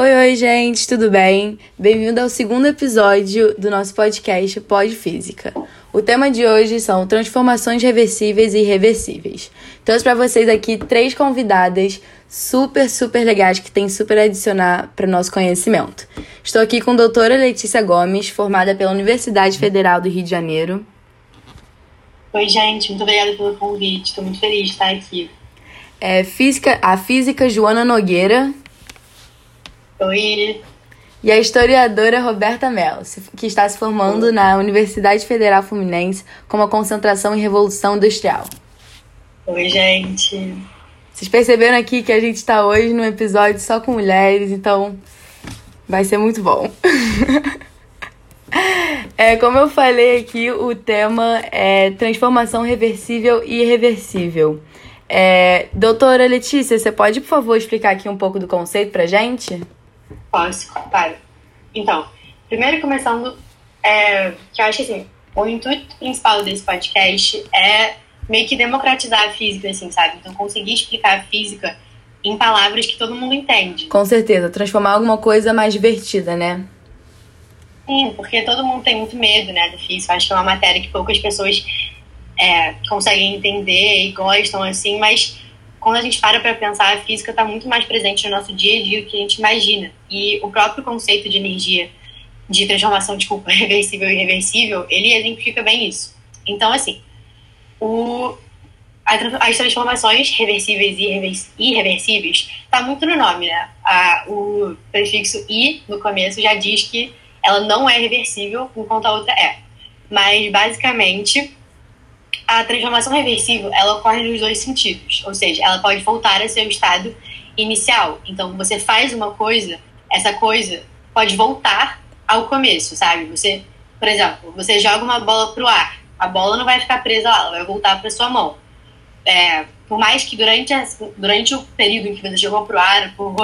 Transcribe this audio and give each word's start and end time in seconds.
Oi, 0.00 0.14
oi, 0.14 0.36
gente, 0.36 0.86
tudo 0.86 1.10
bem? 1.10 1.58
Bem-vindo 1.76 2.20
ao 2.20 2.28
segundo 2.28 2.68
episódio 2.68 3.52
do 3.58 3.68
nosso 3.68 3.92
podcast 3.96 4.60
Pós 4.60 4.94
Física. 4.94 5.52
O 5.92 6.00
tema 6.00 6.30
de 6.30 6.46
hoje 6.46 6.78
são 6.78 7.04
transformações 7.04 7.82
reversíveis 7.82 8.54
e 8.54 8.58
irreversíveis. 8.58 9.50
Trouxe 9.84 10.04
para 10.04 10.14
vocês 10.14 10.48
aqui 10.48 10.76
três 10.76 11.14
convidadas 11.14 12.00
super, 12.28 12.88
super 12.88 13.24
legais 13.24 13.58
que 13.58 13.72
tem 13.72 13.88
super 13.88 14.18
a 14.18 14.22
adicionar 14.22 14.92
para 14.94 15.04
o 15.04 15.10
nosso 15.10 15.32
conhecimento. 15.32 16.06
Estou 16.44 16.62
aqui 16.62 16.80
com 16.80 16.92
a 16.92 16.96
doutora 16.96 17.36
Letícia 17.36 17.82
Gomes, 17.82 18.28
formada 18.28 18.76
pela 18.76 18.92
Universidade 18.92 19.58
Federal 19.58 20.00
do 20.00 20.08
Rio 20.08 20.22
de 20.22 20.30
Janeiro. 20.30 20.86
Oi, 22.32 22.48
gente, 22.48 22.90
muito 22.90 23.02
obrigada 23.02 23.32
pelo 23.32 23.56
convite. 23.56 24.10
Estou 24.10 24.22
muito 24.22 24.38
feliz 24.38 24.66
de 24.66 24.72
estar 24.74 24.90
aqui. 24.90 25.28
É, 26.00 26.22
física, 26.22 26.78
a 26.80 26.96
física 26.96 27.48
Joana 27.48 27.84
Nogueira. 27.84 28.54
Oi. 30.00 30.60
E 31.22 31.32
a 31.32 31.38
historiadora 31.38 32.20
Roberta 32.20 32.70
Mello, 32.70 33.02
que 33.36 33.46
está 33.46 33.68
se 33.68 33.76
formando 33.76 34.26
Oi. 34.26 34.32
na 34.32 34.56
Universidade 34.56 35.26
Federal 35.26 35.62
Fluminense 35.62 36.24
com 36.46 36.56
uma 36.56 36.68
concentração 36.68 37.34
em 37.34 37.40
Revolução 37.40 37.96
Industrial. 37.96 38.44
Oi, 39.44 39.68
gente. 39.68 40.54
Vocês 41.12 41.28
perceberam 41.28 41.76
aqui 41.76 42.04
que 42.04 42.12
a 42.12 42.20
gente 42.20 42.36
está 42.36 42.64
hoje 42.64 42.92
num 42.92 43.02
episódio 43.02 43.58
só 43.58 43.80
com 43.80 43.92
mulheres, 43.92 44.52
então 44.52 44.96
vai 45.88 46.04
ser 46.04 46.16
muito 46.16 46.40
bom. 46.40 46.70
é, 49.18 49.34
como 49.34 49.58
eu 49.58 49.68
falei 49.68 50.20
aqui, 50.20 50.52
o 50.52 50.76
tema 50.76 51.42
é 51.50 51.90
transformação 51.90 52.62
reversível 52.62 53.42
e 53.44 53.62
irreversível. 53.62 54.62
É, 55.08 55.66
doutora 55.72 56.24
Letícia, 56.28 56.78
você 56.78 56.92
pode, 56.92 57.20
por 57.20 57.26
favor, 57.26 57.56
explicar 57.56 57.90
aqui 57.90 58.08
um 58.08 58.16
pouco 58.16 58.38
do 58.38 58.46
conceito 58.46 58.92
pra 58.92 59.06
gente? 59.06 59.60
Posso, 60.30 60.72
claro. 60.90 61.16
Então, 61.74 62.06
primeiro 62.48 62.80
começando, 62.80 63.38
é, 63.82 64.32
que 64.52 64.60
eu 64.60 64.66
acho 64.66 64.82
assim, 64.82 65.06
o 65.34 65.46
intuito 65.46 65.96
principal 65.96 66.42
desse 66.42 66.62
podcast 66.62 67.44
é 67.54 67.94
meio 68.28 68.46
que 68.46 68.56
democratizar 68.56 69.28
a 69.28 69.30
física, 69.30 69.70
assim, 69.70 69.90
sabe? 69.90 70.18
Então, 70.20 70.34
conseguir 70.34 70.74
explicar 70.74 71.18
a 71.18 71.22
física 71.22 71.76
em 72.22 72.36
palavras 72.36 72.86
que 72.86 72.96
todo 72.96 73.14
mundo 73.14 73.34
entende. 73.34 73.86
Com 73.86 74.04
certeza, 74.04 74.50
transformar 74.50 74.92
alguma 74.92 75.16
coisa 75.18 75.52
mais 75.52 75.72
divertida, 75.72 76.36
né? 76.36 76.64
Sim, 77.86 78.12
porque 78.16 78.42
todo 78.42 78.64
mundo 78.64 78.82
tem 78.82 78.96
muito 78.96 79.16
medo, 79.16 79.52
né, 79.52 79.70
da 79.70 79.78
física. 79.78 80.12
Acho 80.12 80.26
que 80.26 80.32
é 80.32 80.36
uma 80.36 80.44
matéria 80.44 80.82
que 80.82 80.88
poucas 80.88 81.18
pessoas 81.18 81.64
é, 82.38 82.74
conseguem 82.88 83.36
entender 83.36 84.08
e 84.08 84.12
gostam, 84.12 84.62
assim, 84.62 84.98
mas 84.98 85.38
quando 85.80 85.96
a 85.96 86.00
gente 86.00 86.20
para 86.20 86.40
para 86.40 86.54
pensar, 86.54 86.96
a 86.96 87.00
física 87.00 87.30
está 87.30 87.44
muito 87.44 87.68
mais 87.68 87.84
presente 87.84 88.28
no 88.28 88.36
nosso 88.36 88.52
dia 88.52 88.80
a 88.80 88.82
dia 88.82 89.02
do 89.02 89.06
que 89.06 89.16
a 89.16 89.20
gente 89.20 89.36
imagina. 89.38 89.92
E 90.10 90.40
o 90.42 90.50
próprio 90.50 90.82
conceito 90.82 91.28
de 91.28 91.38
energia, 91.38 91.90
de 92.48 92.66
transformação, 92.66 93.16
desculpa, 93.16 93.50
reversível 93.52 94.08
e 94.08 94.14
irreversível, 94.14 94.86
ele 94.88 95.12
exemplifica 95.12 95.62
bem 95.62 95.88
isso. 95.88 96.16
Então, 96.46 96.72
assim, 96.72 97.00
o, 97.80 98.36
as 99.40 99.56
transformações 99.56 100.30
reversíveis 100.30 100.98
e 100.98 101.70
irreversíveis 101.70 102.50
está 102.64 102.82
muito 102.82 103.06
no 103.06 103.16
nome, 103.16 103.46
né? 103.46 103.68
A, 103.84 104.24
o 104.26 104.76
prefixo 104.90 105.44
i 105.48 105.82
no 105.88 106.00
começo 106.00 106.40
já 106.40 106.54
diz 106.54 106.82
que 106.82 107.12
ela 107.42 107.60
não 107.60 107.88
é 107.88 107.98
reversível, 107.98 108.70
enquanto 108.76 109.06
a 109.06 109.12
outra 109.12 109.32
é. 109.32 109.58
Mas, 110.10 110.50
basicamente, 110.50 111.56
a 112.46 112.64
transformação 112.64 113.12
reversível 113.12 113.70
ela 113.72 113.96
ocorre 113.96 114.22
nos 114.22 114.40
dois 114.40 114.58
sentidos, 114.58 115.22
ou 115.26 115.34
seja, 115.34 115.64
ela 115.64 115.78
pode 115.78 116.02
voltar 116.02 116.40
a 116.42 116.48
seu 116.48 116.68
estado 116.68 117.14
inicial. 117.56 118.20
Então, 118.26 118.56
você 118.56 118.78
faz 118.78 119.12
uma 119.12 119.32
coisa, 119.32 119.78
essa 120.10 120.32
coisa 120.34 120.82
pode 121.12 121.36
voltar 121.36 122.00
ao 122.26 122.46
começo, 122.46 122.94
sabe? 122.96 123.24
Você, 123.24 123.62
por 123.98 124.08
exemplo, 124.08 124.52
você 124.56 124.78
joga 124.78 125.02
uma 125.02 125.20
bola 125.20 125.52
pro 125.52 125.66
ar, 125.66 125.98
a 126.18 126.28
bola 126.28 126.56
não 126.56 126.64
vai 126.64 126.80
ficar 126.80 127.02
presa 127.02 127.28
lá, 127.28 127.40
ela 127.40 127.50
vai 127.50 127.64
voltar 127.64 128.00
para 128.00 128.10
sua 128.10 128.28
mão. 128.28 128.56
É, 129.24 129.64
por 129.88 129.98
mais 129.98 130.24
que 130.24 130.36
durante, 130.36 130.72
a, 130.72 130.86
durante 131.16 131.54
o 131.54 131.62
período 131.76 132.08
em 132.08 132.14
que 132.14 132.22
você 132.22 132.36
jogou 132.36 132.64
pro 132.66 132.78
ar, 132.78 133.14
por 133.16 133.34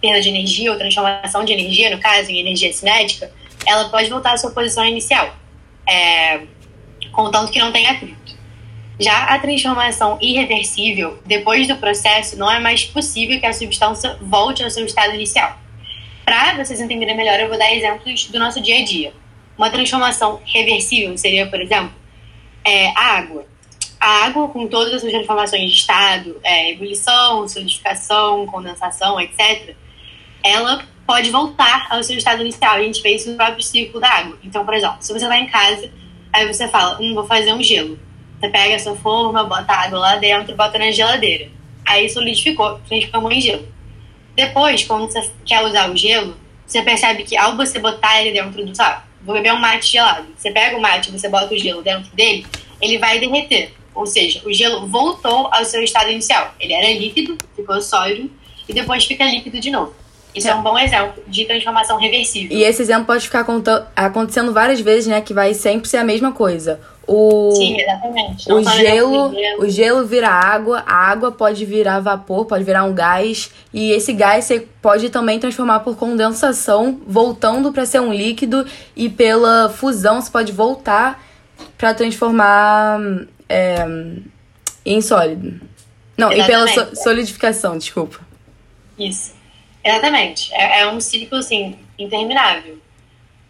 perda 0.00 0.20
de 0.20 0.28
energia 0.28 0.70
ou 0.70 0.78
transformação 0.78 1.44
de 1.44 1.52
energia, 1.52 1.90
no 1.90 2.00
caso, 2.00 2.30
em 2.30 2.38
energia 2.38 2.72
cinética, 2.72 3.32
ela 3.66 3.88
pode 3.88 4.08
voltar 4.10 4.34
à 4.34 4.36
sua 4.36 4.50
posição 4.50 4.84
inicial, 4.84 5.34
é, 5.88 6.42
contanto 7.12 7.50
que 7.50 7.58
não 7.58 7.72
tenha 7.72 7.92
atrito. 7.92 8.23
Já 8.98 9.24
a 9.24 9.38
transformação 9.38 10.18
irreversível, 10.20 11.18
depois 11.26 11.66
do 11.66 11.76
processo, 11.76 12.38
não 12.38 12.50
é 12.50 12.60
mais 12.60 12.84
possível 12.84 13.40
que 13.40 13.46
a 13.46 13.52
substância 13.52 14.16
volte 14.20 14.62
ao 14.62 14.70
seu 14.70 14.84
estado 14.84 15.14
inicial. 15.14 15.58
Para 16.24 16.54
vocês 16.54 16.80
entenderem 16.80 17.16
melhor, 17.16 17.38
eu 17.40 17.48
vou 17.48 17.58
dar 17.58 17.74
exemplos 17.74 18.26
do 18.26 18.38
nosso 18.38 18.60
dia 18.60 18.78
a 18.78 18.84
dia. 18.84 19.12
Uma 19.58 19.68
transformação 19.68 20.40
reversível 20.44 21.16
seria, 21.18 21.46
por 21.46 21.60
exemplo, 21.60 21.92
é, 22.64 22.88
a 22.90 23.18
água. 23.18 23.46
A 24.00 24.26
água, 24.26 24.48
com 24.48 24.66
todas 24.68 24.94
as 24.94 25.00
suas 25.00 25.12
transformações 25.12 25.70
de 25.70 25.76
estado, 25.76 26.40
é, 26.42 26.70
ebulição, 26.70 27.48
solidificação, 27.48 28.46
condensação, 28.46 29.20
etc., 29.20 29.74
ela 30.42 30.84
pode 31.06 31.30
voltar 31.30 31.88
ao 31.90 32.02
seu 32.02 32.16
estado 32.16 32.42
inicial. 32.42 32.74
A 32.74 32.82
gente 32.82 33.02
vê 33.02 33.16
isso 33.16 33.30
no 33.30 33.36
próprio 33.36 33.62
ciclo 33.62 34.00
da 34.00 34.08
água. 34.08 34.38
Então, 34.44 34.64
por 34.64 34.74
exemplo, 34.74 34.98
se 35.00 35.12
você 35.12 35.26
vai 35.26 35.40
em 35.40 35.46
casa, 35.46 35.90
aí 36.32 36.46
você 36.46 36.68
fala, 36.68 36.98
hum, 37.00 37.14
vou 37.14 37.24
fazer 37.24 37.52
um 37.52 37.62
gelo. 37.62 37.98
Você 38.44 38.50
pega 38.50 38.76
a 38.76 38.78
sua 38.78 38.94
forma, 38.96 39.42
bota 39.44 39.72
água 39.72 39.98
lá 39.98 40.16
dentro, 40.16 40.54
bota 40.54 40.78
na 40.78 40.90
geladeira. 40.90 41.48
Aí 41.86 42.10
solidificou, 42.10 42.78
transformou 42.86 43.32
em 43.32 43.40
gelo. 43.40 43.66
Depois, 44.36 44.84
quando 44.84 45.10
você 45.10 45.30
quer 45.46 45.64
usar 45.64 45.90
o 45.90 45.96
gelo, 45.96 46.36
você 46.66 46.82
percebe 46.82 47.24
que 47.24 47.38
ao 47.38 47.56
você 47.56 47.78
botar 47.78 48.20
ele 48.20 48.38
dentro 48.38 48.62
do 48.62 48.76
saco, 48.76 49.06
vou 49.22 49.34
beber 49.34 49.54
um 49.54 49.58
mate 49.58 49.92
gelado. 49.92 50.26
Você 50.36 50.50
pega 50.50 50.76
o 50.76 50.80
mate, 50.80 51.10
você 51.10 51.26
bota 51.26 51.54
o 51.54 51.58
gelo 51.58 51.80
dentro 51.80 52.14
dele, 52.14 52.46
ele 52.82 52.98
vai 52.98 53.18
derreter. 53.18 53.72
Ou 53.94 54.04
seja, 54.04 54.42
o 54.44 54.52
gelo 54.52 54.86
voltou 54.86 55.48
ao 55.50 55.64
seu 55.64 55.82
estado 55.82 56.10
inicial. 56.10 56.54
Ele 56.60 56.74
era 56.74 56.92
líquido, 56.92 57.38
ficou 57.56 57.80
sólido 57.80 58.30
e 58.68 58.74
depois 58.74 59.06
fica 59.06 59.24
líquido 59.24 59.58
de 59.58 59.70
novo. 59.70 59.94
Isso 60.34 60.48
é, 60.48 60.50
é 60.50 60.54
um 60.54 60.62
bom 60.62 60.78
exemplo 60.78 61.22
de 61.28 61.46
transformação 61.46 61.96
reversível. 61.96 62.54
E 62.54 62.62
esse 62.62 62.82
exemplo 62.82 63.06
pode 63.06 63.24
ficar 63.24 63.46
acontecendo 63.96 64.52
várias 64.52 64.80
vezes, 64.80 65.06
né? 65.06 65.20
Que 65.22 65.32
vai 65.32 65.54
sempre 65.54 65.88
ser 65.88 65.98
a 65.98 66.04
mesma 66.04 66.32
coisa. 66.32 66.80
O, 67.06 67.52
Sim, 67.54 67.78
exatamente. 67.78 68.50
o 68.50 68.62
gelo, 68.62 69.34
o 69.58 69.68
gelo 69.68 70.06
vira 70.06 70.28
água, 70.28 70.82
a 70.86 70.94
água 70.94 71.30
pode 71.30 71.64
virar 71.66 72.00
vapor, 72.00 72.46
pode 72.46 72.64
virar 72.64 72.84
um 72.84 72.94
gás, 72.94 73.50
e 73.72 73.90
esse 73.90 74.12
gás 74.12 74.44
você 74.44 74.66
pode 74.80 75.10
também 75.10 75.38
transformar 75.38 75.80
por 75.80 75.96
condensação, 75.96 77.00
voltando 77.06 77.72
para 77.72 77.84
ser 77.84 78.00
um 78.00 78.12
líquido, 78.12 78.66
e 78.96 79.08
pela 79.08 79.68
fusão 79.68 80.20
você 80.20 80.30
pode 80.30 80.52
voltar 80.52 81.22
para 81.76 81.92
transformar 81.92 82.98
é, 83.48 83.86
em 84.84 85.00
sólido. 85.00 85.60
Não, 86.16 86.32
exatamente. 86.32 86.70
e 86.70 86.74
pela 86.74 86.94
solidificação, 86.94 87.76
desculpa. 87.76 88.20
Isso. 88.98 89.34
Exatamente. 89.84 90.52
É, 90.54 90.80
é 90.80 90.90
um 90.90 91.00
ciclo, 91.00 91.38
assim, 91.38 91.76
interminável. 91.98 92.78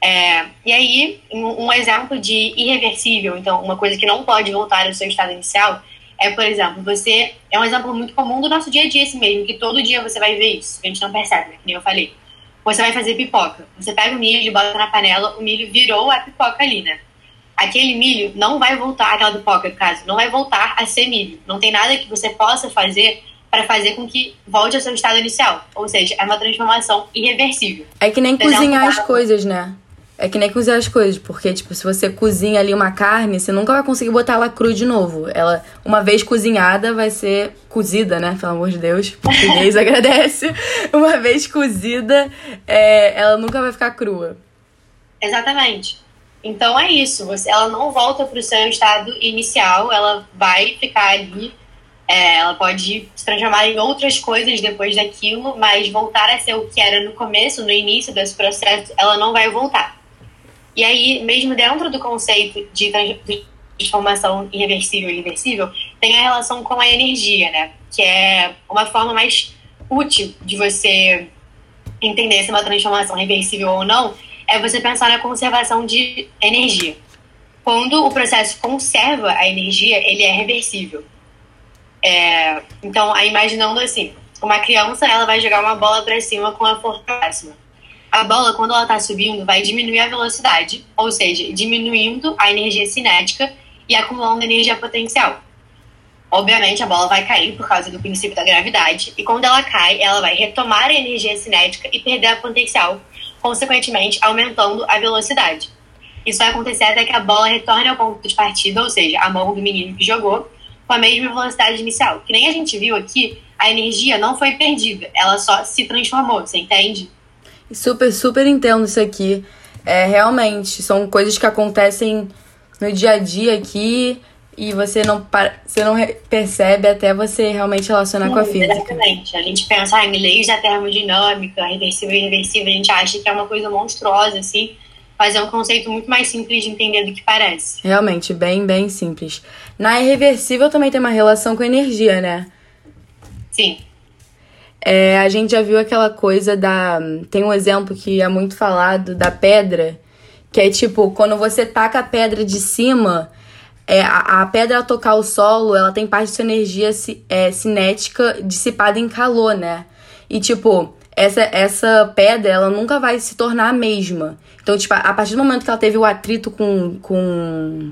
É, 0.05 0.45
e 0.67 0.71
aí, 0.71 1.21
um, 1.33 1.65
um, 1.65 1.73
exemplo 1.73 2.19
de 2.19 2.53
irreversível, 2.59 3.39
então, 3.39 3.63
uma 3.65 3.75
coisa 3.75 3.99
que 3.99 4.05
não 4.05 4.23
pode 4.23 4.53
voltar 4.53 4.87
ao 4.87 4.93
seu 4.93 5.09
estado 5.09 5.33
inicial, 5.33 5.83
é, 6.21 6.31
por 6.31 6.45
exemplo, 6.45 6.83
você. 6.83 7.33
É 7.51 7.59
um 7.59 7.65
exemplo 7.65 7.95
muito 7.95 8.13
comum 8.13 8.39
do 8.39 8.49
nosso 8.51 8.71
dia 8.71 8.83
a 8.83 8.89
dia, 8.89 9.03
esse 9.03 9.17
mesmo, 9.17 9.47
que 9.47 9.55
todo 9.55 9.83
dia 9.83 10.03
você 10.03 10.19
vai 10.19 10.37
ver 10.37 10.59
isso, 10.59 10.79
que 10.79 10.87
a 10.87 10.91
gente 10.91 11.01
não 11.01 11.11
percebe, 11.11 11.53
né, 11.53 11.53
que 11.53 11.67
nem 11.67 11.77
eu 11.77 11.81
falei. 11.81 12.13
Você 12.67 12.83
vai 12.83 12.93
fazer 12.93 13.15
pipoca. 13.15 13.67
Você 13.79 13.95
pega 13.95 14.15
o 14.15 14.19
milho, 14.19 14.53
bota 14.53 14.77
na 14.77 14.89
panela, 14.89 15.39
o 15.39 15.43
milho 15.43 15.73
virou 15.73 16.11
a 16.11 16.19
pipoca 16.19 16.63
ali, 16.63 16.83
né? 16.83 16.99
Aquele 17.57 17.95
milho 17.95 18.33
não 18.35 18.59
vai 18.59 18.77
voltar, 18.77 19.15
aquela 19.15 19.33
pipoca, 19.33 19.71
no 19.71 19.75
caso, 19.75 20.03
não 20.07 20.17
vai 20.17 20.29
voltar 20.29 20.75
a 20.77 20.85
ser 20.85 21.07
milho. 21.07 21.41
Não 21.47 21.59
tem 21.59 21.71
nada 21.71 21.97
que 21.97 22.11
você 22.11 22.29
possa 22.29 22.69
fazer 22.69 23.23
para 23.51 23.65
fazer 23.65 23.93
com 23.93 24.07
que 24.07 24.35
volte 24.47 24.77
ao 24.77 24.83
seu 24.83 24.93
estado 24.93 25.19
inicial. 25.19 25.65
Ou 25.75 25.89
seja, 25.89 26.15
é 26.19 26.25
uma 26.25 26.37
transformação 26.37 27.07
irreversível. 27.15 27.87
É 28.01 28.11
que 28.11 28.21
nem 28.21 28.37
cozinhar 28.37 28.87
as 28.87 28.99
coisas, 28.99 29.45
né? 29.45 29.75
É 30.17 30.29
que 30.29 30.39
nem 30.39 30.49
cozinhar 30.49 30.79
as 30.79 30.87
coisas, 30.87 31.19
porque, 31.19 31.53
tipo, 31.53 31.75
se 31.75 31.83
você 31.83 32.09
cozinha 32.09 32.61
ali 32.61 32.73
uma 32.73 32.93
carne, 32.93 33.41
você 33.41 33.51
nunca 33.51 33.73
vai 33.73 33.83
conseguir 33.83 34.13
botar 34.13 34.35
ela 34.35 34.49
crua 34.49 34.73
de 34.73 34.87
novo. 34.87 35.29
Ela, 35.35 35.65
uma 35.85 36.03
vez 36.05 36.23
cozinhada, 36.23 36.95
vai 36.95 37.11
ser 37.11 37.53
cozida, 37.69 38.21
né? 38.21 38.39
Pelo 38.41 38.53
amor 38.53 38.71
de 38.71 38.79
Deus, 38.79 39.11
português 39.11 39.75
agradece. 39.77 40.55
Uma 40.93 41.17
vez 41.19 41.49
cozida, 41.49 42.31
é, 42.65 43.21
ela 43.21 43.37
nunca 43.37 43.61
vai 43.61 43.73
ficar 43.73 43.91
crua. 43.91 44.37
Exatamente. 45.21 45.99
Então 46.45 46.79
é 46.79 46.93
isso. 46.93 47.27
Você, 47.27 47.51
ela 47.51 47.69
não 47.69 47.91
volta 47.91 48.25
para 48.25 48.39
o 48.39 48.43
seu 48.43 48.69
estado 48.69 49.11
inicial, 49.21 49.91
ela 49.91 50.29
vai 50.35 50.77
ficar 50.79 51.11
ali. 51.11 51.53
É, 52.07 52.37
ela 52.37 52.55
pode 52.55 53.09
se 53.17 53.25
transformar 53.25 53.67
em 53.67 53.79
outras 53.79 54.19
coisas 54.19 54.61
depois 54.61 54.95
daquilo, 54.95 55.57
mas 55.57 55.89
voltar 55.89 56.29
a 56.31 56.39
ser 56.39 56.55
o 56.55 56.69
que 56.69 56.81
era 56.81 57.03
no 57.03 57.15
começo, 57.15 57.63
no 57.63 57.71
início 57.71 58.13
desse 58.13 58.35
processo, 58.35 58.93
ela 58.97 59.17
não 59.17 59.33
vai 59.33 59.51
voltar. 59.51 60.04
E 60.77 60.85
aí, 60.85 61.23
mesmo 61.25 61.55
dentro 61.55 61.91
do 61.91 61.99
conceito 61.99 62.67
de 62.73 62.93
transformação 63.79 64.49
irreversível 64.53 65.09
e 65.09 65.15
irreversível, 65.15 65.71
tem 66.01 66.17
a 66.17 66.23
relação 66.23 66.63
com 66.65 66.81
a 66.81 66.89
energia, 66.89 67.51
né? 67.51 67.73
Que 67.95 68.03
é 68.03 68.55
uma 68.69 68.87
forma 68.87 69.15
mais 69.15 69.55
útil 69.89 70.35
de 70.43 70.57
você 70.57 71.29
entender 72.03 72.43
se 72.43 72.51
é 72.51 72.53
uma 72.53 72.65
transformação 72.65 73.17
reversível 73.17 73.71
ou 73.71 73.85
não 73.85 74.15
é 74.47 74.59
você 74.59 74.81
pensar 74.81 75.09
na 75.09 75.19
conservação 75.19 75.87
de 75.87 76.29
energia. 76.41 76.97
Quando 77.63 78.05
o 78.05 78.11
processo 78.11 78.59
conserva 78.61 79.31
a 79.31 79.49
energia, 79.49 79.97
ele 79.99 80.23
é 80.23 80.33
reversível. 80.33 81.05
É, 82.03 82.63
então, 82.83 83.17
imaginando 83.25 83.81
assim, 83.81 84.13
uma 84.43 84.59
criança 84.59 85.07
ela 85.07 85.25
vai 85.25 85.41
jogar 85.41 85.61
uma 85.61 85.75
bola 85.75 86.03
para 86.03 86.21
cima 86.21 86.53
com 86.53 86.67
a 86.67 86.79
força 86.79 87.03
máxima. 87.09 87.57
A 88.15 88.23
bola, 88.23 88.53
quando 88.53 88.73
ela 88.73 88.83
está 88.83 89.01
subindo, 89.01 89.45
vai 89.45 89.61
diminuir 89.61 89.99
a 89.99 90.07
velocidade, 90.07 90.87
ou 90.97 91.11
seja, 91.11 91.53
diminuindo 91.53 92.33
a 92.39 92.49
energia 92.49 92.87
cinética 92.87 93.53
e 93.89 93.97
acumulando 93.97 94.45
energia 94.45 94.77
potencial. 94.77 95.43
Obviamente, 96.31 96.81
a 96.81 96.87
bola 96.87 97.09
vai 97.09 97.27
cair 97.27 97.57
por 97.57 97.67
causa 97.67 97.91
do 97.91 97.99
princípio 97.99 98.37
da 98.37 98.45
gravidade, 98.45 99.13
e 99.19 99.25
quando 99.25 99.47
ela 99.47 99.65
cai, 99.65 100.01
ela 100.01 100.21
vai 100.21 100.37
retomar 100.37 100.85
a 100.85 100.95
energia 100.95 101.37
cinética 101.37 101.89
e 101.93 101.99
perder 101.99 102.29
a 102.29 102.37
potencial, 102.37 103.01
consequentemente 103.43 104.21
aumentando 104.23 104.85
a 104.89 104.97
velocidade. 105.01 105.69
Isso 106.25 106.39
vai 106.39 106.51
acontecer 106.51 106.85
até 106.85 107.03
que 107.03 107.13
a 107.13 107.19
bola 107.19 107.49
retorne 107.49 107.89
ao 107.89 107.97
ponto 107.97 108.29
de 108.29 108.35
partida, 108.37 108.81
ou 108.81 108.91
seja, 108.91 109.19
a 109.19 109.29
mão 109.29 109.53
do 109.57 109.61
menino 109.61 109.97
que 109.97 110.05
jogou, 110.05 110.49
com 110.87 110.93
a 110.93 110.99
mesma 110.99 111.31
velocidade 111.31 111.81
inicial. 111.83 112.21
Que 112.21 112.33
nem 112.33 112.47
a 112.47 112.53
gente 112.53 112.79
viu 112.79 112.95
aqui, 112.95 113.43
a 113.59 113.73
energia 113.73 114.19
não 114.19 114.39
foi 114.39 114.53
perdida, 114.53 115.11
ela 115.17 115.37
só 115.37 115.65
se 115.65 115.85
transformou, 115.87 116.43
você 116.43 116.59
entende? 116.59 117.11
Super, 117.73 118.13
super 118.13 118.47
entendo 118.47 118.85
isso 118.85 119.01
aqui. 119.01 119.45
É, 119.85 120.07
realmente, 120.07 120.83
são 120.83 121.09
coisas 121.09 121.37
que 121.37 121.47
acontecem 121.47 122.29
no 122.81 122.93
dia 122.93 123.13
a 123.13 123.19
dia 123.19 123.55
aqui 123.55 124.21
e 124.57 124.73
você 124.73 125.03
não, 125.03 125.27
você 125.67 125.85
não 125.85 125.95
percebe 126.29 126.89
até 126.89 127.13
você 127.13 127.51
realmente 127.51 127.89
relacionar 127.89 128.29
Sim, 128.29 128.33
com 128.33 128.39
a 128.39 128.45
física. 128.45 128.73
Exatamente. 128.73 129.37
A 129.37 129.43
gente 129.43 129.67
pensa 129.67 129.97
ah, 129.97 130.07
em 130.07 130.21
leis 130.21 130.47
da 130.47 130.57
termodinâmica, 130.59 131.65
reversível 131.67 132.15
e 132.15 132.19
irreversível, 132.21 132.69
a 132.69 132.77
gente 132.77 132.91
acha 132.91 133.19
que 133.19 133.29
é 133.29 133.33
uma 133.33 133.47
coisa 133.47 133.69
monstruosa, 133.69 134.39
assim, 134.39 134.77
mas 135.19 135.35
é 135.35 135.43
um 135.43 135.49
conceito 135.49 135.91
muito 135.91 136.09
mais 136.09 136.29
simples 136.29 136.65
de 136.65 136.71
entender 136.71 137.05
do 137.05 137.13
que 137.13 137.23
parece. 137.23 137.81
Realmente, 137.83 138.33
bem, 138.33 138.65
bem 138.65 138.89
simples. 138.89 139.43
Na 139.79 140.01
irreversível 140.01 140.71
também 140.71 140.91
tem 140.91 141.01
uma 141.01 141.11
relação 141.11 141.57
com 141.57 141.63
energia, 141.63 142.21
né? 142.21 142.47
Sim. 143.51 143.79
É, 144.85 145.19
a 145.19 145.29
gente 145.31 145.53
já 145.53 145.63
viu 145.63 145.79
aquela 145.79 146.11
coisa 146.11 146.55
da. 146.55 147.01
Tem 147.31 147.43
um 147.43 147.53
exemplo 147.53 147.97
que 147.97 148.21
é 148.21 148.29
muito 148.29 148.55
falado 148.55 149.15
da 149.15 149.31
pedra, 149.31 149.99
que 150.53 150.61
é 150.61 150.69
tipo, 150.69 151.11
quando 151.13 151.37
você 151.37 151.65
taca 151.65 152.01
a 152.01 152.03
pedra 152.03 152.45
de 152.45 152.61
cima, 152.61 153.31
é, 153.87 154.03
a, 154.03 154.43
a 154.43 154.47
pedra 154.47 154.77
ao 154.77 154.85
tocar 154.85 155.15
o 155.15 155.23
solo, 155.23 155.75
ela 155.75 155.91
tem 155.91 156.07
parte 156.07 156.29
de 156.29 156.37
sua 156.37 156.45
energia 156.45 156.91
é, 157.31 157.51
cinética 157.51 158.39
dissipada 158.43 158.99
em 158.99 159.09
calor, 159.09 159.57
né? 159.57 159.87
E 160.29 160.39
tipo, 160.39 160.95
essa, 161.17 161.41
essa 161.41 162.13
pedra, 162.15 162.53
ela 162.53 162.69
nunca 162.69 163.01
vai 163.01 163.19
se 163.21 163.37
tornar 163.37 163.71
a 163.71 163.73
mesma. 163.73 164.37
Então, 164.63 164.77
tipo, 164.77 164.93
a 164.93 165.15
partir 165.15 165.35
do 165.35 165.45
momento 165.45 165.65
que 165.65 165.71
ela 165.71 165.79
teve 165.79 165.97
o 165.97 166.05
atrito 166.05 166.51
com, 166.51 166.99
com 167.01 167.91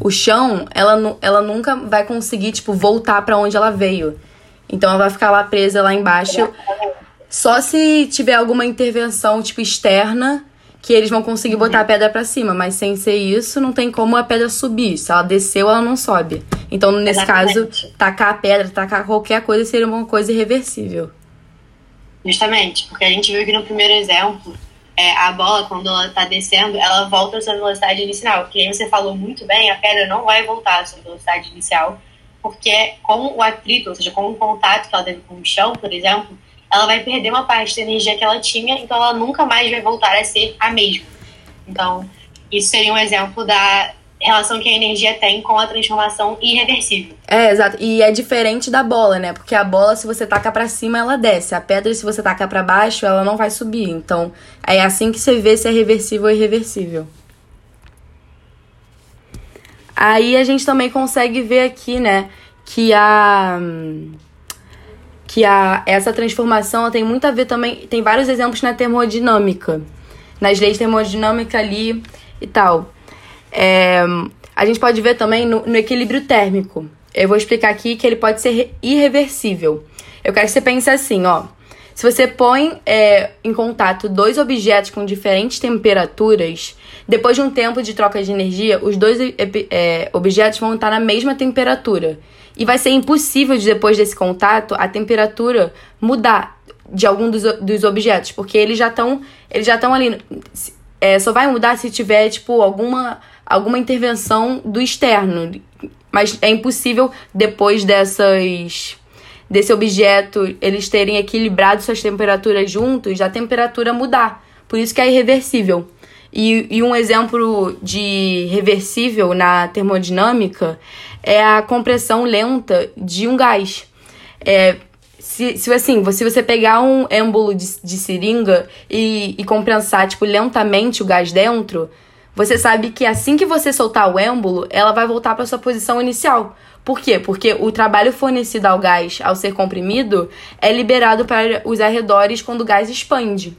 o 0.00 0.10
chão, 0.10 0.66
ela, 0.74 1.16
ela 1.20 1.40
nunca 1.40 1.76
vai 1.76 2.04
conseguir, 2.04 2.50
tipo, 2.52 2.72
voltar 2.72 3.22
para 3.22 3.36
onde 3.36 3.56
ela 3.56 3.70
veio. 3.70 4.18
Então 4.68 4.90
ela 4.90 4.98
vai 4.98 5.10
ficar 5.10 5.30
lá 5.30 5.44
presa 5.44 5.82
lá 5.82 5.94
embaixo. 5.94 6.48
Só 7.28 7.60
se 7.60 8.06
tiver 8.06 8.34
alguma 8.34 8.64
intervenção, 8.64 9.42
tipo, 9.42 9.60
externa, 9.60 10.44
que 10.80 10.92
eles 10.92 11.10
vão 11.10 11.22
conseguir 11.22 11.56
botar 11.56 11.80
a 11.80 11.84
pedra 11.84 12.08
para 12.08 12.24
cima. 12.24 12.54
Mas 12.54 12.74
sem 12.74 12.94
ser 12.96 13.16
isso, 13.16 13.60
não 13.60 13.72
tem 13.72 13.90
como 13.90 14.16
a 14.16 14.22
pedra 14.22 14.48
subir. 14.48 14.96
Se 14.98 15.10
ela 15.10 15.22
desceu, 15.22 15.68
ela 15.68 15.82
não 15.82 15.96
sobe. 15.96 16.44
Então, 16.70 16.92
nesse 16.92 17.20
Exatamente. 17.20 17.54
caso, 17.54 17.92
tacar 17.96 18.28
a 18.30 18.34
pedra, 18.34 18.68
tacar 18.68 19.06
qualquer 19.06 19.42
coisa 19.42 19.64
seria 19.64 19.86
uma 19.86 20.04
coisa 20.04 20.30
irreversível. 20.30 21.10
Justamente, 22.24 22.86
porque 22.88 23.04
a 23.04 23.10
gente 23.10 23.32
viu 23.32 23.44
que 23.44 23.52
no 23.52 23.64
primeiro 23.64 23.94
exemplo, 23.94 24.56
é, 24.96 25.16
a 25.16 25.32
bola, 25.32 25.66
quando 25.66 25.88
ela 25.88 26.08
tá 26.10 26.24
descendo, 26.24 26.78
ela 26.78 27.08
volta 27.08 27.38
a 27.38 27.40
sua 27.40 27.54
velocidade 27.54 28.00
inicial. 28.00 28.46
Que 28.46 28.58
nem 28.58 28.72
você 28.72 28.88
falou 28.88 29.16
muito 29.16 29.44
bem, 29.44 29.70
a 29.70 29.76
pedra 29.76 30.06
não 30.06 30.24
vai 30.24 30.44
voltar 30.44 30.80
à 30.80 30.86
sua 30.86 31.02
velocidade 31.02 31.50
inicial 31.50 32.00
porque 32.44 32.92
com 33.02 33.34
o 33.38 33.42
atrito, 33.42 33.88
ou 33.88 33.94
seja, 33.94 34.10
com 34.10 34.30
o 34.30 34.34
contato 34.34 34.90
que 34.90 34.94
ela 34.94 35.02
teve 35.02 35.22
com 35.26 35.36
o 35.36 35.44
chão, 35.46 35.72
por 35.72 35.90
exemplo, 35.90 36.36
ela 36.70 36.84
vai 36.84 37.00
perder 37.00 37.30
uma 37.30 37.44
parte 37.44 37.74
da 37.74 37.80
energia 37.80 38.18
que 38.18 38.22
ela 38.22 38.38
tinha, 38.38 38.78
então 38.78 38.98
ela 38.98 39.14
nunca 39.14 39.46
mais 39.46 39.70
vai 39.70 39.80
voltar 39.80 40.14
a 40.14 40.22
ser 40.22 40.54
a 40.60 40.70
mesma. 40.70 41.06
Então, 41.66 42.06
isso 42.52 42.68
seria 42.68 42.92
um 42.92 42.98
exemplo 42.98 43.46
da 43.46 43.94
relação 44.20 44.60
que 44.60 44.68
a 44.68 44.72
energia 44.72 45.14
tem 45.14 45.40
com 45.40 45.58
a 45.58 45.66
transformação 45.66 46.36
irreversível. 46.42 47.16
É, 47.26 47.50
exato. 47.50 47.78
E 47.80 48.02
é 48.02 48.12
diferente 48.12 48.70
da 48.70 48.82
bola, 48.82 49.18
né? 49.18 49.32
Porque 49.32 49.54
a 49.54 49.64
bola, 49.64 49.96
se 49.96 50.06
você 50.06 50.26
taca 50.26 50.52
para 50.52 50.68
cima, 50.68 50.98
ela 50.98 51.16
desce. 51.16 51.54
A 51.54 51.62
pedra, 51.62 51.94
se 51.94 52.04
você 52.04 52.22
taca 52.22 52.46
para 52.46 52.62
baixo, 52.62 53.06
ela 53.06 53.24
não 53.24 53.38
vai 53.38 53.48
subir. 53.48 53.88
Então, 53.88 54.30
é 54.66 54.82
assim 54.82 55.10
que 55.10 55.18
você 55.18 55.40
vê 55.40 55.56
se 55.56 55.66
é 55.66 55.70
reversível 55.70 56.26
ou 56.26 56.30
irreversível. 56.30 57.06
Aí 59.96 60.36
a 60.36 60.44
gente 60.44 60.66
também 60.66 60.90
consegue 60.90 61.42
ver 61.42 61.66
aqui, 61.66 62.00
né, 62.00 62.28
que 62.64 62.92
a 62.92 63.60
que 65.26 65.44
a 65.44 65.82
essa 65.86 66.12
transformação 66.12 66.90
tem 66.90 67.02
muito 67.02 67.26
a 67.26 67.30
ver 67.30 67.46
também, 67.46 67.86
tem 67.88 68.02
vários 68.02 68.28
exemplos 68.28 68.62
na 68.62 68.74
termodinâmica, 68.74 69.80
nas 70.40 70.60
leis 70.60 70.78
termodinâmicas 70.78 71.60
ali 71.60 72.02
e 72.40 72.46
tal. 72.46 72.92
É, 73.50 74.04
a 74.54 74.66
gente 74.66 74.78
pode 74.78 75.00
ver 75.00 75.16
também 75.16 75.46
no, 75.46 75.66
no 75.66 75.76
equilíbrio 75.76 76.22
térmico. 76.22 76.86
Eu 77.14 77.28
vou 77.28 77.36
explicar 77.36 77.70
aqui 77.70 77.96
que 77.96 78.06
ele 78.06 78.16
pode 78.16 78.40
ser 78.40 78.74
irreversível. 78.82 79.84
Eu 80.22 80.32
quero 80.32 80.46
que 80.46 80.52
você 80.52 80.60
pense 80.60 80.90
assim, 80.90 81.24
ó. 81.26 81.44
Se 81.94 82.10
você 82.10 82.26
põe 82.26 82.80
é, 82.84 83.30
em 83.44 83.54
contato 83.54 84.08
dois 84.08 84.36
objetos 84.36 84.90
com 84.90 85.04
diferentes 85.04 85.60
temperaturas, 85.60 86.76
depois 87.06 87.36
de 87.36 87.42
um 87.42 87.50
tempo 87.50 87.82
de 87.82 87.94
troca 87.94 88.22
de 88.22 88.32
energia, 88.32 88.80
os 88.82 88.96
dois 88.96 89.18
é, 89.70 90.10
objetos 90.12 90.58
vão 90.58 90.74
estar 90.74 90.90
na 90.90 90.98
mesma 90.98 91.34
temperatura. 91.36 92.18
E 92.56 92.64
vai 92.64 92.78
ser 92.78 92.90
impossível, 92.90 93.56
de, 93.56 93.64
depois 93.64 93.96
desse 93.96 94.14
contato, 94.14 94.74
a 94.76 94.88
temperatura 94.88 95.72
mudar 96.00 96.60
de 96.90 97.06
algum 97.06 97.30
dos, 97.30 97.42
dos 97.60 97.84
objetos, 97.84 98.32
porque 98.32 98.58
eles 98.58 98.76
já 98.76 98.88
estão 98.88 99.22
eles 99.50 99.66
já 99.66 99.76
estão 99.76 99.94
ali. 99.94 100.20
É, 101.00 101.18
só 101.18 101.32
vai 101.32 101.46
mudar 101.46 101.76
se 101.78 101.90
tiver, 101.90 102.28
tipo, 102.28 102.60
alguma, 102.60 103.20
alguma 103.46 103.78
intervenção 103.78 104.60
do 104.64 104.80
externo. 104.80 105.60
Mas 106.10 106.38
é 106.40 106.48
impossível, 106.48 107.10
depois 107.32 107.84
dessas 107.84 108.96
desse 109.54 109.72
objeto 109.72 110.56
eles 110.60 110.88
terem 110.88 111.16
equilibrado 111.16 111.80
suas 111.80 112.02
temperaturas 112.02 112.68
juntos, 112.68 113.20
a 113.20 113.30
temperatura 113.30 113.92
mudar. 113.92 114.44
Por 114.66 114.80
isso 114.80 114.92
que 114.92 115.00
é 115.00 115.08
irreversível. 115.08 115.86
E, 116.32 116.66
e 116.68 116.82
um 116.82 116.96
exemplo 116.96 117.76
de 117.80 118.46
reversível 118.50 119.32
na 119.32 119.68
termodinâmica 119.68 120.80
é 121.22 121.40
a 121.40 121.62
compressão 121.62 122.24
lenta 122.24 122.90
de 122.96 123.28
um 123.28 123.36
gás. 123.36 123.86
É, 124.44 124.74
se, 125.20 125.56
se, 125.56 125.72
assim, 125.72 126.04
se 126.10 126.24
você 126.24 126.42
pegar 126.42 126.82
um 126.82 127.06
êmbolo 127.08 127.54
de, 127.54 127.64
de 127.84 127.96
seringa 127.96 128.68
e, 128.90 129.36
e 129.38 129.44
compensar, 129.44 130.08
tipo, 130.08 130.24
lentamente 130.24 131.00
o 131.00 131.06
gás 131.06 131.30
dentro, 131.30 131.88
você 132.34 132.58
sabe 132.58 132.90
que 132.90 133.06
assim 133.06 133.36
que 133.36 133.46
você 133.46 133.72
soltar 133.72 134.12
o 134.12 134.18
êmbolo, 134.18 134.66
ela 134.68 134.90
vai 134.90 135.06
voltar 135.06 135.36
para 135.36 135.46
sua 135.46 135.58
posição 135.60 136.00
inicial. 136.00 136.56
Por 136.84 137.00
quê? 137.00 137.18
Porque 137.18 137.54
o 137.54 137.72
trabalho 137.72 138.12
fornecido 138.12 138.66
ao 138.66 138.78
gás 138.78 139.18
ao 139.24 139.34
ser 139.34 139.54
comprimido 139.54 140.30
é 140.60 140.70
liberado 140.70 141.24
para 141.24 141.62
os 141.64 141.80
arredores 141.80 142.42
quando 142.42 142.60
o 142.60 142.64
gás 142.64 142.90
expande. 142.90 143.56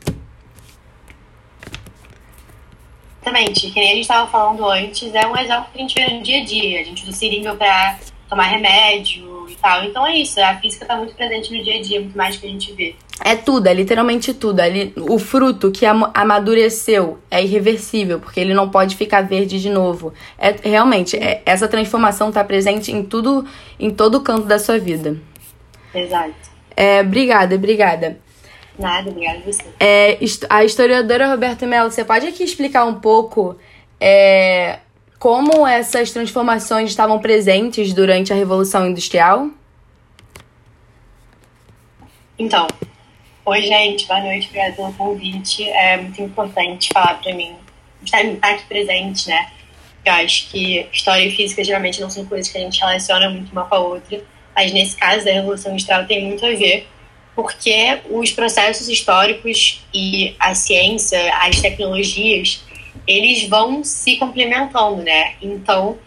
Exatamente, 3.22 3.72
que 3.72 3.79
nem 3.79 3.89
a 3.89 3.94
gente 3.96 4.01
estava 4.01 4.29
falando 4.29 4.63
antes, 4.70 5.15
é 5.15 5.25
um 5.25 5.36
exemplo 5.36 5.65
que 5.74 5.79
a 5.79 5.82
gente 5.82 5.96
vê 5.96 6.13
no 6.13 6.22
dia 6.22 6.41
a 6.41 6.46
dia. 6.46 6.82
A 6.82 6.84
gente 6.84 7.03
usa 7.03 7.12
seringa 7.12 7.55
para 7.55 7.98
tomar 8.29 8.44
remédio 8.44 9.35
e 9.52 9.56
tal. 9.56 9.84
Então 9.84 10.06
é 10.06 10.16
isso, 10.18 10.40
a 10.42 10.56
física 10.56 10.84
está 10.84 10.96
muito 10.96 11.14
presente 11.16 11.56
no 11.56 11.64
dia 11.64 11.78
a 11.78 11.82
dia, 11.82 12.00
muito 12.00 12.18
mais 12.18 12.36
do 12.36 12.42
que 12.42 12.48
a 12.48 12.50
gente 12.50 12.74
vê. 12.74 12.96
É 13.24 13.36
tudo, 13.36 13.68
é 13.68 13.74
literalmente 13.74 14.34
tudo. 14.34 14.60
É 14.60 14.70
o 15.10 15.18
fruto 15.18 15.72
que 15.72 15.86
amadureceu 15.86 17.18
é 17.32 17.42
irreversível, 17.42 18.20
porque 18.20 18.40
ele 18.40 18.54
não 18.54 18.70
pode 18.70 18.96
ficar 18.96 19.22
verde 19.22 19.60
de 19.60 19.70
novo. 19.70 20.14
É 20.38 20.54
realmente, 20.62 21.16
é, 21.16 21.42
essa 21.46 21.68
transformação 21.68 22.30
está 22.30 22.44
presente 22.44 22.92
em 22.92 23.04
tudo, 23.04 23.46
em 23.80 23.90
todo 23.90 24.22
canto 24.22 24.46
da 24.46 24.60
sua 24.60 24.78
vida. 24.78 25.18
Exato. 25.94 26.34
É, 26.75 27.02
obrigada, 27.02 27.56
obrigada. 27.56 28.20
Nada, 28.78 29.10
obrigada 29.10 29.40
a 29.40 29.52
você. 29.52 29.64
É, 29.80 30.18
a 30.50 30.66
historiadora 30.66 31.30
Roberta 31.30 31.66
Mello, 31.66 31.90
você 31.90 32.04
pode 32.04 32.28
aqui 32.28 32.44
explicar 32.44 32.84
um 32.84 32.96
pouco 32.96 33.56
é, 34.00 34.80
como 35.19 35.65
essas 35.65 36.12
transformações 36.12 36.89
estavam 36.89 37.19
presentes 37.19 37.93
durante 37.93 38.31
a 38.31 38.36
Revolução 38.36 38.88
Industrial? 38.88 39.50
Então, 42.38 42.67
oi 43.45 43.62
gente, 43.62 44.05
boa 44.07 44.19
noite, 44.22 44.48
obrigada 44.48 44.74
pelo 44.74 44.93
convite. 44.93 45.69
É 45.69 45.98
muito 45.98 46.22
importante 46.22 46.89
falar 46.93 47.22
para 47.22 47.34
mim, 47.34 47.55
estar 48.03 48.19
aqui 48.41 48.65
presente, 48.65 49.29
né? 49.29 49.51
Eu 50.03 50.13
acho 50.13 50.50
que 50.50 50.88
história 50.91 51.25
e 51.25 51.31
física 51.31 51.63
geralmente 51.63 52.00
não 52.00 52.10
são 52.10 52.25
coisas 52.25 52.51
que 52.51 52.57
a 52.57 52.62
gente 52.62 52.79
relaciona 52.79 53.29
muito 53.29 53.51
uma 53.51 53.65
com 53.65 53.75
a 53.75 53.79
outra, 53.79 54.22
mas 54.55 54.72
nesse 54.72 54.95
caso 54.95 55.25
da 55.25 55.31
Revolução 55.31 55.72
Industrial 55.72 56.05
tem 56.05 56.25
muito 56.25 56.45
a 56.45 56.50
ver 56.50 56.88
porque 57.36 58.00
os 58.10 58.31
processos 58.31 58.88
históricos 58.88 59.84
e 59.93 60.34
a 60.39 60.55
ciência, 60.55 61.19
as 61.38 61.60
tecnologias, 61.60 62.63
eles 63.08 63.48
vão 63.48 63.84
se 63.84 64.18
complementando, 64.18 65.04
né? 65.04 65.34
Então, 65.42 65.98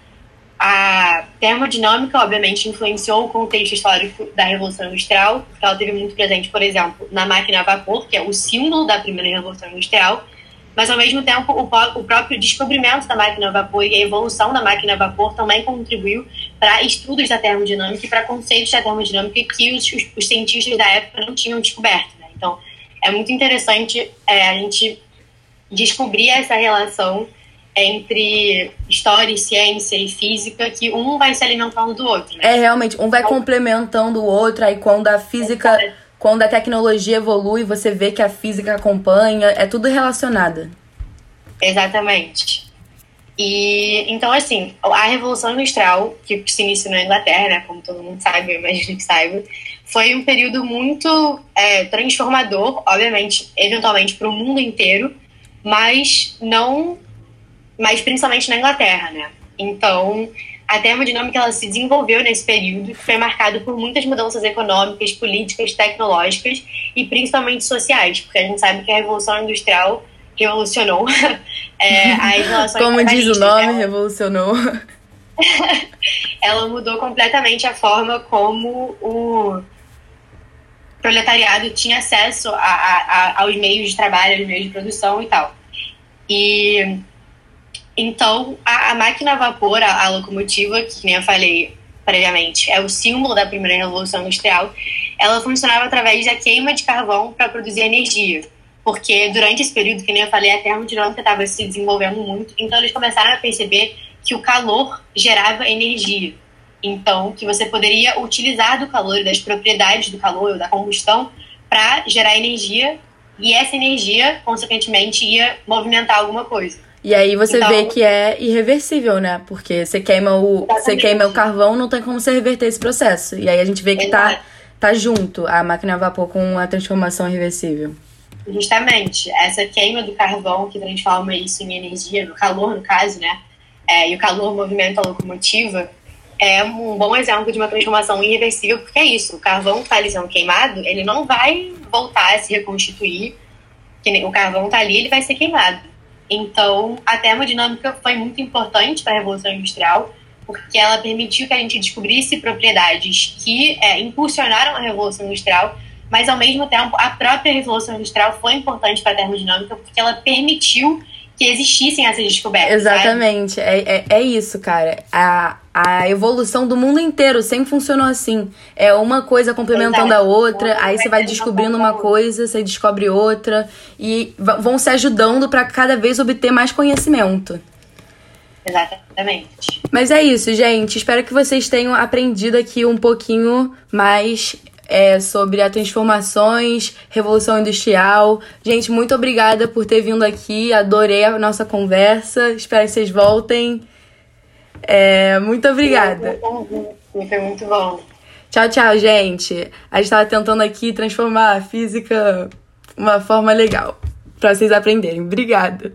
a 0.58 1.24
termodinâmica, 1.38 2.18
obviamente, 2.18 2.68
influenciou 2.68 3.26
o 3.26 3.28
contexto 3.28 3.74
histórico 3.74 4.28
da 4.34 4.44
Revolução 4.44 4.88
Industrial, 4.88 5.46
porque 5.48 5.64
ela 5.64 5.76
teve 5.76 5.92
muito 5.92 6.14
presente, 6.14 6.48
por 6.48 6.60
exemplo, 6.62 7.08
na 7.12 7.24
máquina 7.26 7.60
a 7.60 7.62
vapor, 7.62 8.08
que 8.08 8.16
é 8.16 8.22
o 8.22 8.32
símbolo 8.32 8.84
da 8.84 8.98
primeira 8.98 9.36
Revolução 9.36 9.70
Industrial, 9.70 10.26
mas, 10.78 10.90
ao 10.90 10.96
mesmo 10.96 11.22
tempo, 11.22 11.52
o, 11.52 11.62
o 11.98 12.04
próprio 12.04 12.38
descobrimento 12.38 13.08
da 13.08 13.16
máquina 13.16 13.48
a 13.48 13.50
vapor 13.50 13.84
e 13.84 13.94
a 13.96 13.98
evolução 13.98 14.52
da 14.52 14.62
máquina 14.62 14.92
a 14.92 14.96
vapor 14.96 15.34
também 15.34 15.64
contribuiu 15.64 16.24
para 16.58 16.82
estudos 16.82 17.28
da 17.28 17.36
termodinâmica 17.36 18.06
e 18.06 18.08
para 18.08 18.22
conceitos 18.22 18.70
da 18.70 18.80
termodinâmica 18.80 19.56
que 19.56 19.74
os, 19.74 19.92
os, 19.92 20.06
os, 20.16 20.28
cientistas 20.28 20.78
da 20.78 20.88
época 20.88 21.26
não 21.26 21.34
tinham 21.34 21.60
descoberto. 21.60 22.10
Né? 22.20 22.28
Então, 22.36 22.60
é 23.02 23.10
muito 23.10 23.32
interessante 23.32 24.08
é, 24.24 24.50
a 24.50 24.54
gente 24.54 25.02
descobrir 25.70 26.28
essa 26.30 26.54
relação 26.54 27.28
entre 27.76 28.72
história, 28.88 29.36
ciência 29.36 29.96
e 29.96 30.08
física, 30.08 30.68
que 30.70 30.90
um 30.92 31.18
vai 31.18 31.34
se 31.34 31.44
alimentando 31.44 31.94
do 31.94 32.06
outro. 32.06 32.36
Né? 32.36 32.42
É, 32.42 32.54
realmente, 32.56 33.00
um 33.00 33.08
vai 33.08 33.20
então, 33.20 33.32
complementando 33.32 34.20
o 34.20 34.24
outro, 34.24 34.64
aí 34.64 34.76
quando 34.76 35.06
a 35.06 35.18
física, 35.18 35.80
é, 35.80 35.94
quando 36.18 36.42
a 36.42 36.48
tecnologia 36.48 37.18
evolui, 37.18 37.62
você 37.62 37.90
vê 37.90 38.10
que 38.10 38.20
a 38.20 38.28
física 38.28 38.74
acompanha, 38.74 39.46
é 39.48 39.66
tudo 39.66 39.88
relacionado. 39.88 40.70
Exatamente. 41.60 42.68
E 43.38 44.12
então, 44.12 44.32
assim, 44.32 44.74
a 44.82 45.04
Revolução 45.04 45.52
Industrial, 45.52 46.16
que 46.26 46.42
se 46.46 46.62
iniciou 46.62 46.92
na 46.92 47.04
Inglaterra, 47.04 47.48
né, 47.48 47.64
como 47.68 47.80
todo 47.80 48.02
mundo 48.02 48.20
sabe, 48.20 48.52
eu 48.52 48.58
imagino 48.58 48.96
que 48.96 49.04
saiba, 49.04 49.44
foi 49.84 50.14
um 50.16 50.24
período 50.24 50.64
muito 50.64 51.40
é, 51.54 51.84
transformador, 51.84 52.82
obviamente, 52.84 53.52
eventualmente 53.56 54.14
para 54.14 54.28
o 54.28 54.32
mundo 54.32 54.58
inteiro, 54.58 55.14
mas 55.68 56.34
não, 56.40 56.98
mas 57.78 58.00
principalmente 58.00 58.48
na 58.48 58.56
Inglaterra, 58.56 59.10
né? 59.10 59.30
Então, 59.58 60.30
a 60.66 60.78
termodinâmica 60.78 61.38
ela 61.38 61.52
se 61.52 61.66
desenvolveu 61.66 62.22
nesse 62.22 62.44
período, 62.44 62.88
que 62.88 62.94
foi 62.94 63.18
marcado 63.18 63.60
por 63.60 63.76
muitas 63.76 64.06
mudanças 64.06 64.42
econômicas, 64.42 65.12
políticas, 65.12 65.74
tecnológicas 65.74 66.64
e 66.96 67.04
principalmente 67.04 67.64
sociais, 67.64 68.20
porque 68.20 68.38
a 68.38 68.42
gente 68.42 68.60
sabe 68.60 68.82
que 68.82 68.90
a 68.90 68.96
Revolução 68.96 69.42
Industrial 69.44 70.02
revolucionou 70.38 71.06
é, 71.78 72.12
as 72.12 72.46
relações 72.46 72.84
Como 72.84 73.04
diz 73.04 73.36
o 73.36 73.38
nome, 73.38 73.64
ela... 73.64 73.72
revolucionou. 73.72 74.54
ela 76.40 76.66
mudou 76.68 76.96
completamente 76.96 77.66
a 77.66 77.74
forma 77.74 78.20
como 78.20 78.96
o 79.02 79.62
proletariado 81.02 81.68
tinha 81.70 81.98
acesso 81.98 82.48
a, 82.48 82.56
a, 82.56 83.42
aos 83.42 83.54
meios 83.56 83.90
de 83.90 83.96
trabalho, 83.96 84.38
aos 84.38 84.46
meios 84.46 84.64
de 84.64 84.70
produção 84.70 85.22
e 85.22 85.26
tal. 85.26 85.57
E 86.28 86.98
então 87.96 88.56
a, 88.64 88.90
a 88.90 88.94
máquina 88.94 89.32
a 89.32 89.36
vapor, 89.36 89.82
a, 89.82 90.04
a 90.04 90.08
locomotiva, 90.10 90.82
que 90.82 91.04
nem 91.04 91.16
eu 91.16 91.22
falei 91.22 91.76
previamente, 92.04 92.70
é 92.70 92.80
o 92.80 92.88
símbolo 92.88 93.34
da 93.34 93.44
primeira 93.44 93.84
revolução 93.84 94.22
industrial, 94.22 94.72
ela 95.18 95.42
funcionava 95.42 95.84
através 95.84 96.24
da 96.24 96.36
queima 96.36 96.72
de 96.72 96.84
carvão 96.84 97.34
para 97.34 97.50
produzir 97.50 97.82
energia. 97.82 98.42
Porque 98.82 99.28
durante 99.28 99.60
esse 99.60 99.74
período, 99.74 100.02
que 100.02 100.12
nem 100.12 100.22
eu 100.22 100.30
falei, 100.30 100.50
a 100.50 100.62
termodinâmica 100.62 101.20
estava 101.20 101.46
se 101.46 101.66
desenvolvendo 101.66 102.16
muito, 102.22 102.54
então 102.56 102.78
eles 102.78 102.92
começaram 102.92 103.34
a 103.34 103.36
perceber 103.36 103.94
que 104.24 104.34
o 104.34 104.40
calor 104.40 105.02
gerava 105.14 105.68
energia. 105.68 106.34
Então, 106.82 107.32
que 107.32 107.44
você 107.44 107.66
poderia 107.66 108.18
utilizar 108.20 108.78
do 108.78 108.86
calor, 108.86 109.22
das 109.22 109.38
propriedades 109.38 110.10
do 110.10 110.18
calor, 110.18 110.56
da 110.56 110.68
combustão, 110.68 111.30
para 111.68 112.04
gerar 112.06 112.38
energia, 112.38 112.98
e 113.38 113.54
essa 113.54 113.76
energia, 113.76 114.40
consequentemente, 114.44 115.24
ia 115.24 115.56
movimentar 115.66 116.18
alguma 116.18 116.44
coisa. 116.44 116.78
E 117.02 117.14
aí 117.14 117.36
você 117.36 117.58
então, 117.58 117.68
vê 117.68 117.84
que 117.86 118.02
é 118.02 118.36
irreversível, 118.40 119.20
né? 119.20 119.40
Porque 119.46 119.86
você 119.86 120.00
queima 120.00 120.34
o, 120.34 120.66
você 120.66 120.96
queima 120.96 121.26
o 121.26 121.32
carvão, 121.32 121.76
não 121.76 121.88
tem 121.88 122.02
como 122.02 122.20
você 122.20 122.32
reverter 122.32 122.66
esse 122.66 122.78
processo. 122.78 123.36
E 123.36 123.48
aí 123.48 123.60
a 123.60 123.64
gente 123.64 123.82
vê 123.82 123.96
que 123.96 124.08
tá, 124.08 124.40
tá 124.80 124.92
junto 124.92 125.46
a 125.46 125.62
máquina 125.62 125.94
a 125.94 125.96
vapor 125.96 126.28
com 126.28 126.58
a 126.58 126.66
transformação 126.66 127.28
irreversível. 127.28 127.94
Justamente, 128.46 129.30
essa 129.30 129.64
queima 129.66 130.02
do 130.02 130.12
carvão 130.12 130.68
que 130.68 130.78
transforma 130.78 131.34
isso 131.34 131.62
em 131.62 131.76
energia, 131.76 132.26
no 132.26 132.34
calor, 132.34 132.74
no 132.74 132.82
caso, 132.82 133.20
né? 133.20 133.38
É, 133.86 134.10
e 134.10 134.16
o 134.16 134.18
calor 134.18 134.54
movimenta 134.54 135.00
a 135.00 135.08
locomotiva, 135.08 135.90
é 136.40 136.62
um 136.62 136.96
bom 136.96 137.16
exemplo 137.16 137.50
de 137.50 137.58
uma 137.58 137.68
transformação 137.68 138.22
irreversível, 138.22 138.78
porque 138.78 138.98
é 138.98 139.04
isso, 139.04 139.36
o 139.36 139.40
carvão 139.40 139.78
que 139.78 139.82
está 139.84 139.96
ali 139.96 140.10
sendo 140.10 140.28
queimado, 140.28 140.80
ele 140.86 141.04
não 141.04 141.24
vai 141.24 141.72
voltar 141.90 142.34
a 142.34 142.38
se 142.38 142.52
reconstituir, 142.52 143.34
que 144.02 144.24
o 144.24 144.30
carvão 144.30 144.66
está 144.66 144.78
ali, 144.78 144.96
ele 144.96 145.08
vai 145.08 145.20
ser 145.22 145.34
queimado. 145.34 145.80
Então, 146.30 146.98
a 147.04 147.16
termodinâmica 147.16 147.96
foi 148.02 148.14
muito 148.14 148.40
importante 148.40 149.02
para 149.02 149.14
a 149.14 149.18
Revolução 149.18 149.52
Industrial, 149.52 150.14
porque 150.46 150.78
ela 150.78 150.98
permitiu 150.98 151.46
que 151.46 151.54
a 151.54 151.58
gente 151.58 151.78
descobrisse 151.78 152.38
propriedades 152.38 153.36
que 153.44 153.78
é, 153.82 153.98
impulsionaram 154.00 154.76
a 154.76 154.80
Revolução 154.80 155.26
Industrial, 155.26 155.78
mas, 156.10 156.28
ao 156.28 156.36
mesmo 156.36 156.66
tempo, 156.66 156.96
a 156.98 157.10
própria 157.10 157.52
Revolução 157.52 157.96
Industrial 157.96 158.38
foi 158.40 158.54
importante 158.54 159.02
para 159.02 159.12
a 159.12 159.16
termodinâmica, 159.16 159.76
porque 159.76 159.98
ela 159.98 160.14
permitiu 160.14 161.02
que 161.36 161.44
existissem 161.44 162.06
essas 162.06 162.24
descobertas. 162.24 162.74
Exatamente, 162.74 163.60
é, 163.60 163.78
é, 163.80 164.04
é, 164.10 164.20
isso, 164.20 164.58
cara. 164.58 165.04
A, 165.12 165.56
a 165.86 166.08
evolução 166.08 166.66
do 166.66 166.76
mundo 166.76 166.98
inteiro 166.98 167.40
sempre 167.40 167.70
funcionou 167.70 168.06
assim. 168.06 168.50
É 168.74 168.92
uma 168.94 169.22
coisa 169.22 169.54
complementando 169.54 170.08
Exato. 170.08 170.22
a 170.22 170.26
outra, 170.26 170.76
aí 170.80 170.98
você 170.98 171.08
vai 171.08 171.24
descobrindo 171.24 171.76
uma 171.76 171.92
coisa, 171.92 172.46
você 172.46 172.62
descobre 172.64 173.08
outra, 173.08 173.68
e 173.98 174.34
vão 174.36 174.76
se 174.76 174.90
ajudando 174.90 175.48
para 175.48 175.64
cada 175.64 175.96
vez 175.96 176.18
obter 176.18 176.50
mais 176.50 176.72
conhecimento. 176.72 177.60
Exatamente. 178.66 179.80
Mas 179.90 180.10
é 180.10 180.20
isso, 180.20 180.52
gente. 180.52 180.98
Espero 180.98 181.22
que 181.22 181.32
vocês 181.32 181.68
tenham 181.68 181.94
aprendido 181.94 182.56
aqui 182.56 182.84
um 182.84 182.96
pouquinho 182.96 183.72
mais 183.92 184.56
é, 184.88 185.20
sobre 185.20 185.62
as 185.62 185.70
transformações, 185.70 186.96
revolução 187.08 187.60
industrial. 187.60 188.40
Gente, 188.64 188.90
muito 188.90 189.14
obrigada 189.14 189.68
por 189.68 189.86
ter 189.86 190.00
vindo 190.00 190.24
aqui. 190.24 190.72
Adorei 190.72 191.24
a 191.24 191.38
nossa 191.38 191.64
conversa. 191.64 192.50
Espero 192.50 192.84
que 192.84 192.90
vocês 192.90 193.10
voltem. 193.10 193.80
É, 194.90 195.38
muito 195.38 195.68
obrigada. 195.68 196.40
Foi 197.12 197.38
muito 197.40 197.66
bom. 197.66 198.00
Tchau, 198.50 198.70
tchau, 198.70 198.96
gente. 198.96 199.70
A 199.90 199.96
gente 199.96 200.04
estava 200.04 200.24
tentando 200.24 200.62
aqui 200.62 200.94
transformar 200.94 201.58
a 201.58 201.60
física 201.60 202.48
uma 202.96 203.20
forma 203.20 203.52
legal 203.52 204.00
para 204.40 204.54
vocês 204.54 204.72
aprenderem. 204.72 205.20
Obrigada. 205.20 205.92